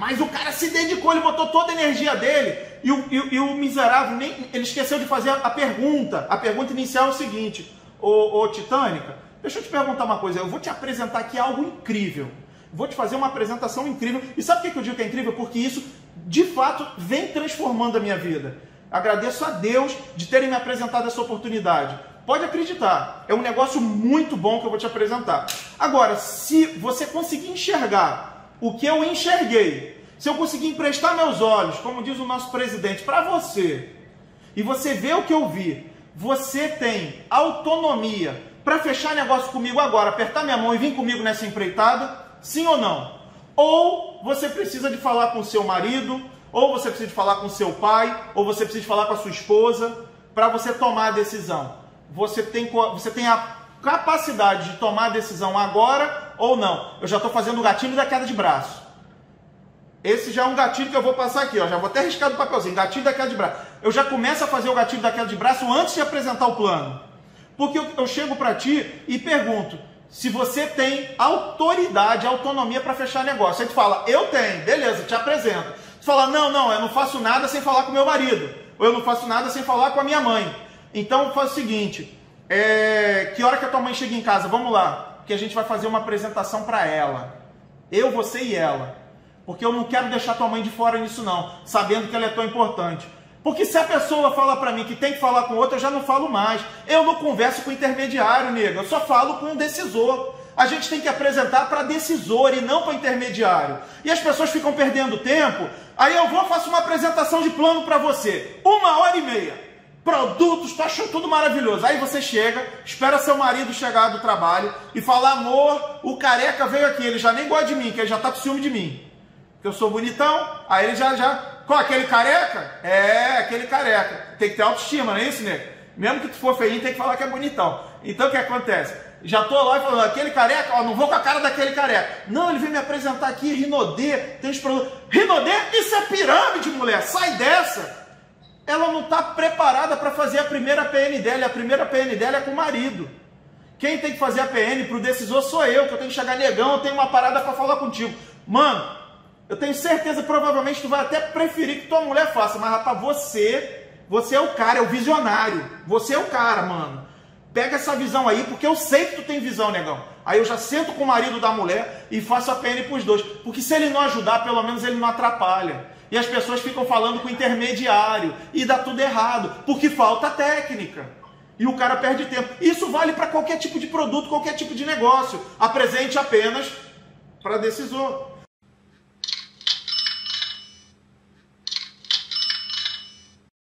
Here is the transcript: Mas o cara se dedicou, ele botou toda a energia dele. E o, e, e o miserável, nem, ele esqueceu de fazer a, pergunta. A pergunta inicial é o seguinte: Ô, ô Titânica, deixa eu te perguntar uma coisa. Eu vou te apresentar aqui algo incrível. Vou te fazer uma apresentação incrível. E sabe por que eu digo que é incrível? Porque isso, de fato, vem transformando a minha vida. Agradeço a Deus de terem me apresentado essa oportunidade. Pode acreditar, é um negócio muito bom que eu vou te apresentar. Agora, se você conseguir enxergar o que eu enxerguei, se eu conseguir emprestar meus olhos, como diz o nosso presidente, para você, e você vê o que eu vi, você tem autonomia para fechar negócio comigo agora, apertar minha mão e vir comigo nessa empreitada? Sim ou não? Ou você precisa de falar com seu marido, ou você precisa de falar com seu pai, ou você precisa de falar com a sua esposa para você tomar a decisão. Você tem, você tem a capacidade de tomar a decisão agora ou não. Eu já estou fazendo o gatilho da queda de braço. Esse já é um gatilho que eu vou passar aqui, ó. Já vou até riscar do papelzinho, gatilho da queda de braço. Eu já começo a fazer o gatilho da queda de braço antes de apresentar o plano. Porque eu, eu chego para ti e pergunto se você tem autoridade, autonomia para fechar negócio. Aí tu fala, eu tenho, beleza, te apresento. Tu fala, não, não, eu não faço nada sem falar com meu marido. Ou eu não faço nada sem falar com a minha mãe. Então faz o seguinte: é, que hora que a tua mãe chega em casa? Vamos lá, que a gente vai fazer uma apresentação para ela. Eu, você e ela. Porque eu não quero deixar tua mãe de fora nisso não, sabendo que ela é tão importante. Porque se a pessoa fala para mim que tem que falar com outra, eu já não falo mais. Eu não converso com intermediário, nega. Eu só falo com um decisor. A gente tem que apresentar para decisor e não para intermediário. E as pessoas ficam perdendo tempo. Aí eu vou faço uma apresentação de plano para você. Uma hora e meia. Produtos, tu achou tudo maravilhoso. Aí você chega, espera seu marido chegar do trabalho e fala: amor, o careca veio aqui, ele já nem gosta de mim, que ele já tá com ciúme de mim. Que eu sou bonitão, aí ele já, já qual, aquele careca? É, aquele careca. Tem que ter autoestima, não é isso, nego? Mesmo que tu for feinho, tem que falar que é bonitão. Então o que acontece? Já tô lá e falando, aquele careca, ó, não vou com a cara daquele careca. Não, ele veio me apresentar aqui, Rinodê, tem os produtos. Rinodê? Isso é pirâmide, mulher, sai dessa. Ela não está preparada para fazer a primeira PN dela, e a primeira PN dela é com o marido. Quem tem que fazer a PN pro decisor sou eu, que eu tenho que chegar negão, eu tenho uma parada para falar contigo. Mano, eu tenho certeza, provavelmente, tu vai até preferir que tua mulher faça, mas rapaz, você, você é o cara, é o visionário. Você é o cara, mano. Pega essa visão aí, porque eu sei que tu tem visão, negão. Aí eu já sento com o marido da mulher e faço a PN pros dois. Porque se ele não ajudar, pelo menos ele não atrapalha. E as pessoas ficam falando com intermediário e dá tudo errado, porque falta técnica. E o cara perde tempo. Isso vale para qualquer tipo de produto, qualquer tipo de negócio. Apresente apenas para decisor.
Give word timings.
Mas 0.00 0.18
o 0.18 0.26
cara 0.28 0.50
se 0.50 0.70
dedicou, 0.70 1.12
ele 1.12 1.20
botou 1.20 1.48
toda 1.48 1.72
a 1.72 1.74
energia 1.74 2.16
dele. 2.16 2.56
E 2.82 2.90
o, 2.90 3.04
e, 3.10 3.34
e 3.34 3.38
o 3.38 3.54
miserável, 3.54 4.16
nem, 4.16 4.48
ele 4.50 4.62
esqueceu 4.62 4.98
de 4.98 5.04
fazer 5.04 5.28
a, 5.28 5.50
pergunta. 5.50 6.26
A 6.30 6.38
pergunta 6.38 6.72
inicial 6.72 7.08
é 7.08 7.10
o 7.10 7.12
seguinte: 7.12 7.70
Ô, 8.00 8.40
ô 8.40 8.48
Titânica, 8.48 9.18
deixa 9.42 9.58
eu 9.58 9.62
te 9.62 9.68
perguntar 9.68 10.06
uma 10.06 10.16
coisa. 10.16 10.38
Eu 10.38 10.48
vou 10.48 10.58
te 10.58 10.70
apresentar 10.70 11.18
aqui 11.18 11.38
algo 11.38 11.62
incrível. 11.62 12.28
Vou 12.72 12.88
te 12.88 12.94
fazer 12.94 13.14
uma 13.14 13.26
apresentação 13.26 13.86
incrível. 13.86 14.22
E 14.38 14.42
sabe 14.42 14.62
por 14.62 14.72
que 14.72 14.78
eu 14.78 14.82
digo 14.82 14.96
que 14.96 15.02
é 15.02 15.06
incrível? 15.06 15.34
Porque 15.34 15.58
isso, 15.58 15.84
de 16.16 16.44
fato, 16.44 16.86
vem 16.96 17.28
transformando 17.28 17.98
a 17.98 18.00
minha 18.00 18.16
vida. 18.16 18.56
Agradeço 18.90 19.44
a 19.44 19.50
Deus 19.50 19.94
de 20.16 20.24
terem 20.24 20.48
me 20.48 20.56
apresentado 20.56 21.08
essa 21.08 21.20
oportunidade. 21.20 21.94
Pode 22.24 22.44
acreditar, 22.44 23.26
é 23.28 23.34
um 23.34 23.42
negócio 23.42 23.80
muito 23.80 24.34
bom 24.34 24.60
que 24.60 24.66
eu 24.66 24.70
vou 24.70 24.78
te 24.78 24.86
apresentar. 24.86 25.46
Agora, 25.78 26.16
se 26.16 26.64
você 26.64 27.04
conseguir 27.04 27.48
enxergar 27.48 28.29
o 28.60 28.74
que 28.74 28.86
eu 28.86 29.02
enxerguei, 29.04 30.04
se 30.18 30.28
eu 30.28 30.34
conseguir 30.34 30.68
emprestar 30.68 31.16
meus 31.16 31.40
olhos, 31.40 31.78
como 31.78 32.02
diz 32.02 32.18
o 32.18 32.26
nosso 32.26 32.50
presidente, 32.50 33.02
para 33.02 33.22
você, 33.22 33.90
e 34.54 34.62
você 34.62 34.94
vê 34.94 35.14
o 35.14 35.22
que 35.22 35.32
eu 35.32 35.48
vi, 35.48 35.90
você 36.14 36.68
tem 36.68 37.24
autonomia 37.30 38.50
para 38.62 38.80
fechar 38.80 39.14
negócio 39.14 39.50
comigo 39.50 39.80
agora, 39.80 40.10
apertar 40.10 40.44
minha 40.44 40.56
mão 40.56 40.74
e 40.74 40.78
vir 40.78 40.94
comigo 40.94 41.22
nessa 41.22 41.46
empreitada? 41.46 42.18
Sim 42.42 42.66
ou 42.66 42.76
não? 42.76 43.18
Ou 43.56 44.20
você 44.22 44.48
precisa 44.48 44.90
de 44.90 44.98
falar 44.98 45.28
com 45.28 45.42
seu 45.42 45.64
marido, 45.64 46.22
ou 46.52 46.72
você 46.72 46.88
precisa 46.88 47.08
de 47.08 47.14
falar 47.14 47.36
com 47.36 47.48
seu 47.48 47.72
pai, 47.72 48.24
ou 48.34 48.44
você 48.44 48.64
precisa 48.64 48.82
de 48.82 48.86
falar 48.86 49.06
com 49.06 49.14
a 49.14 49.16
sua 49.16 49.30
esposa 49.30 50.04
para 50.34 50.48
você 50.48 50.72
tomar 50.72 51.08
a 51.08 51.12
decisão. 51.12 51.74
Você 52.10 52.42
tem, 52.42 52.68
você 52.68 53.10
tem 53.10 53.26
a 53.26 53.56
capacidade 53.82 54.70
de 54.70 54.76
tomar 54.76 55.06
a 55.06 55.10
decisão 55.10 55.56
agora 55.58 56.29
ou 56.40 56.56
não. 56.56 56.94
Eu 57.00 57.06
já 57.06 57.16
estou 57.16 57.30
fazendo 57.30 57.60
o 57.60 57.62
gatilho 57.62 57.94
da 57.94 58.04
queda 58.06 58.26
de 58.26 58.34
braço. 58.34 58.82
Esse 60.02 60.32
já 60.32 60.42
é 60.42 60.46
um 60.46 60.54
gatilho 60.54 60.90
que 60.90 60.96
eu 60.96 61.02
vou 61.02 61.14
passar 61.14 61.42
aqui, 61.42 61.60
ó. 61.60 61.68
Já 61.68 61.76
vou 61.76 61.86
até 61.86 62.00
riscar 62.00 62.30
do 62.30 62.36
papelzinho, 62.36 62.74
gatilho 62.74 63.04
da 63.04 63.12
queda 63.12 63.28
de 63.28 63.36
braço. 63.36 63.62
Eu 63.82 63.92
já 63.92 64.02
começo 64.04 64.42
a 64.42 64.46
fazer 64.46 64.68
o 64.68 64.74
gatilho 64.74 65.02
da 65.02 65.12
queda 65.12 65.26
de 65.26 65.36
braço 65.36 65.70
antes 65.72 65.94
de 65.94 66.00
apresentar 66.00 66.46
o 66.46 66.56
plano. 66.56 67.00
Porque 67.56 67.78
eu, 67.78 67.86
eu 67.96 68.06
chego 68.06 68.34
para 68.36 68.54
ti 68.54 69.04
e 69.06 69.18
pergunto 69.18 69.78
se 70.08 70.28
você 70.28 70.66
tem 70.66 71.14
autoridade, 71.18 72.26
autonomia 72.26 72.80
para 72.80 72.94
fechar 72.94 73.22
negócio. 73.22 73.62
Aí 73.62 73.68
tu 73.68 73.74
fala, 73.74 74.04
eu 74.08 74.26
tenho, 74.28 74.64
beleza, 74.64 75.04
te 75.04 75.14
apresento. 75.14 75.72
Tu 76.00 76.04
fala, 76.04 76.26
não, 76.26 76.50
não, 76.50 76.72
eu 76.72 76.80
não 76.80 76.88
faço 76.88 77.20
nada 77.20 77.46
sem 77.46 77.60
falar 77.60 77.84
com 77.84 77.92
meu 77.92 78.06
marido. 78.06 78.52
Ou 78.78 78.86
eu 78.86 78.92
não 78.94 79.02
faço 79.02 79.26
nada 79.26 79.50
sem 79.50 79.62
falar 79.62 79.90
com 79.90 80.00
a 80.00 80.04
minha 80.04 80.20
mãe. 80.20 80.50
Então 80.94 81.32
faz 81.32 81.52
o 81.52 81.54
seguinte: 81.54 82.18
é, 82.48 83.32
que 83.36 83.44
hora 83.44 83.58
que 83.58 83.64
a 83.64 83.68
tua 83.68 83.80
mãe 83.80 83.94
chega 83.94 84.14
em 84.14 84.22
casa? 84.22 84.48
Vamos 84.48 84.72
lá, 84.72 85.09
que 85.30 85.34
a 85.34 85.38
gente 85.38 85.54
vai 85.54 85.62
fazer 85.62 85.86
uma 85.86 85.98
apresentação 85.98 86.64
para 86.64 86.84
ela. 86.84 87.36
Eu, 87.92 88.10
você 88.10 88.40
e 88.40 88.56
ela. 88.56 88.96
Porque 89.46 89.64
eu 89.64 89.72
não 89.72 89.84
quero 89.84 90.10
deixar 90.10 90.34
tua 90.34 90.48
mãe 90.48 90.60
de 90.60 90.70
fora 90.70 90.98
nisso 90.98 91.22
não, 91.22 91.54
sabendo 91.64 92.08
que 92.08 92.16
ela 92.16 92.26
é 92.26 92.30
tão 92.30 92.44
importante. 92.44 93.06
Porque 93.40 93.64
se 93.64 93.78
a 93.78 93.84
pessoa 93.84 94.32
fala 94.32 94.56
para 94.56 94.72
mim 94.72 94.82
que 94.82 94.96
tem 94.96 95.12
que 95.12 95.20
falar 95.20 95.44
com 95.44 95.54
outra, 95.54 95.76
eu 95.76 95.80
já 95.80 95.88
não 95.88 96.02
falo 96.02 96.28
mais. 96.28 96.60
Eu 96.84 97.04
não 97.04 97.14
converso 97.14 97.62
com 97.62 97.70
intermediário, 97.70 98.50
nega. 98.50 98.80
Eu 98.80 98.88
só 98.88 99.02
falo 99.02 99.34
com 99.34 99.52
um 99.52 99.56
decisor. 99.56 100.34
A 100.56 100.66
gente 100.66 100.88
tem 100.88 101.00
que 101.00 101.08
apresentar 101.08 101.68
para 101.68 101.84
decisor 101.84 102.52
e 102.52 102.60
não 102.60 102.82
para 102.82 102.94
intermediário. 102.94 103.78
E 104.04 104.10
as 104.10 104.18
pessoas 104.18 104.50
ficam 104.50 104.72
perdendo 104.72 105.18
tempo. 105.18 105.70
Aí 105.96 106.16
eu 106.16 106.26
vou 106.26 106.44
faço 106.46 106.68
uma 106.68 106.78
apresentação 106.78 107.40
de 107.40 107.50
plano 107.50 107.84
para 107.84 107.98
você. 107.98 108.60
Uma 108.64 108.98
hora 108.98 109.16
e 109.16 109.22
meia. 109.22 109.69
Produtos, 110.04 110.72
tu 110.72 110.82
achou 110.82 111.08
tudo 111.08 111.28
maravilhoso. 111.28 111.84
Aí 111.84 111.98
você 111.98 112.22
chega, 112.22 112.66
espera 112.84 113.18
seu 113.18 113.36
marido 113.36 113.72
chegar 113.74 114.08
do 114.08 114.20
trabalho 114.20 114.74
e 114.94 115.00
fala: 115.00 115.32
amor, 115.32 116.00
o 116.02 116.16
careca 116.16 116.66
veio 116.66 116.86
aqui, 116.86 117.06
ele 117.06 117.18
já 117.18 117.32
nem 117.32 117.48
gosta 117.48 117.66
de 117.66 117.74
mim, 117.74 117.92
que 117.92 118.00
ele 118.00 118.08
já 118.08 118.18
tá 118.18 118.32
com 118.32 118.40
ciúme 118.40 118.60
de 118.60 118.70
mim. 118.70 119.06
Que 119.60 119.68
eu 119.68 119.72
sou 119.72 119.90
bonitão, 119.90 120.48
aí 120.68 120.86
ele 120.86 120.96
já, 120.96 121.14
já 121.16 121.34
qual, 121.66 121.78
aquele 121.78 122.06
careca? 122.06 122.78
É, 122.82 123.38
aquele 123.38 123.66
careca. 123.66 124.36
Tem 124.38 124.50
que 124.50 124.56
ter 124.56 124.62
autoestima, 124.62 125.12
não 125.12 125.20
é 125.20 125.24
isso, 125.24 125.42
nego? 125.42 125.64
Mesmo 125.96 126.20
que 126.20 126.28
tu 126.28 126.34
for 126.34 126.56
feinho, 126.56 126.80
tem 126.80 126.92
que 126.92 126.98
falar 126.98 127.16
que 127.16 127.22
é 127.22 127.26
bonitão. 127.26 127.84
Então 128.02 128.28
o 128.28 128.30
que 128.30 128.38
acontece? 128.38 128.94
Já 129.22 129.44
tô 129.44 129.62
lá 129.62 129.78
e 129.78 129.82
falando, 129.82 130.04
aquele 130.06 130.30
careca, 130.30 130.72
ó, 130.72 130.82
não 130.82 130.96
vou 130.96 131.08
com 131.08 131.14
a 131.14 131.20
cara 131.20 131.40
daquele 131.40 131.72
careca. 131.72 132.08
Não, 132.26 132.48
ele 132.48 132.58
veio 132.58 132.72
me 132.72 132.78
apresentar 132.78 133.28
aqui, 133.28 133.52
Rinodê, 133.52 134.16
tem 134.40 134.50
os 134.50 134.58
produtos. 134.58 134.90
Rinodê? 135.10 135.52
Isso 135.74 135.94
é 135.94 136.00
pirâmide, 136.02 136.70
mulher, 136.70 137.02
sai 137.02 137.32
dessa. 137.34 137.99
Ela 138.90 138.92
não 138.92 139.02
está 139.02 139.22
preparada 139.22 139.96
para 139.96 140.10
fazer 140.10 140.40
a 140.40 140.44
primeira 140.44 140.84
PN 140.84 141.20
dela, 141.22 141.42
e 141.42 141.44
a 141.44 141.48
primeira 141.48 141.86
PN 141.86 142.16
dela 142.16 142.38
é 142.38 142.40
com 142.40 142.50
o 142.50 142.56
marido. 142.56 143.08
Quem 143.78 143.98
tem 143.98 144.12
que 144.12 144.18
fazer 144.18 144.40
a 144.40 144.46
PN 144.46 144.84
pro 144.88 145.00
decisor 145.00 145.40
sou 145.42 145.64
eu, 145.64 145.86
que 145.86 145.94
eu 145.94 145.98
tenho 145.98 146.10
que 146.10 146.16
chegar 146.16 146.36
negão, 146.36 146.72
eu 146.72 146.80
tenho 146.80 146.94
uma 146.94 147.06
parada 147.06 147.40
para 147.40 147.52
falar 147.52 147.76
contigo. 147.76 148.12
Mano, 148.46 148.84
eu 149.48 149.56
tenho 149.56 149.74
certeza, 149.74 150.22
provavelmente, 150.24 150.82
tu 150.82 150.88
vai 150.88 151.00
até 151.00 151.20
preferir 151.20 151.82
que 151.82 151.86
tua 151.86 152.00
mulher 152.00 152.32
faça, 152.32 152.58
mas 152.58 152.70
rapaz, 152.70 153.00
você, 153.00 153.86
você 154.08 154.34
é 154.34 154.40
o 154.40 154.54
cara, 154.54 154.80
é 154.80 154.82
o 154.82 154.88
visionário. 154.88 155.64
Você 155.86 156.14
é 156.14 156.18
o 156.18 156.26
cara, 156.26 156.62
mano. 156.62 157.06
Pega 157.54 157.76
essa 157.76 157.96
visão 157.96 158.28
aí, 158.28 158.44
porque 158.44 158.66
eu 158.66 158.76
sei 158.76 159.06
que 159.06 159.16
tu 159.16 159.22
tem 159.22 159.40
visão, 159.40 159.70
negão. 159.70 160.02
Aí 160.26 160.38
eu 160.38 160.44
já 160.44 160.58
sento 160.58 160.92
com 160.92 161.04
o 161.04 161.06
marido 161.06 161.40
da 161.40 161.50
mulher 161.52 162.06
e 162.10 162.20
faço 162.20 162.50
a 162.50 162.56
PN 162.56 162.84
pros 162.88 163.04
dois. 163.04 163.22
Porque 163.22 163.62
se 163.62 163.72
ele 163.72 163.88
não 163.90 164.00
ajudar, 164.02 164.44
pelo 164.44 164.62
menos 164.62 164.84
ele 164.84 164.96
não 164.96 165.08
atrapalha. 165.08 165.86
E 166.10 166.18
as 166.18 166.26
pessoas 166.26 166.60
ficam 166.60 166.84
falando 166.84 167.20
com 167.20 167.28
intermediário 167.28 168.34
e 168.52 168.64
dá 168.64 168.78
tudo 168.78 169.00
errado, 169.00 169.62
porque 169.64 169.88
falta 169.88 170.30
técnica. 170.30 171.08
E 171.58 171.66
o 171.66 171.76
cara 171.76 171.96
perde 171.96 172.24
tempo. 172.24 172.48
Isso 172.60 172.90
vale 172.90 173.12
para 173.12 173.26
qualquer 173.26 173.58
tipo 173.58 173.78
de 173.78 173.86
produto, 173.86 174.28
qualquer 174.28 174.54
tipo 174.54 174.74
de 174.74 174.84
negócio. 174.86 175.40
Apresente 175.58 176.18
apenas 176.18 176.72
para 177.42 177.58
decisor. 177.58 178.39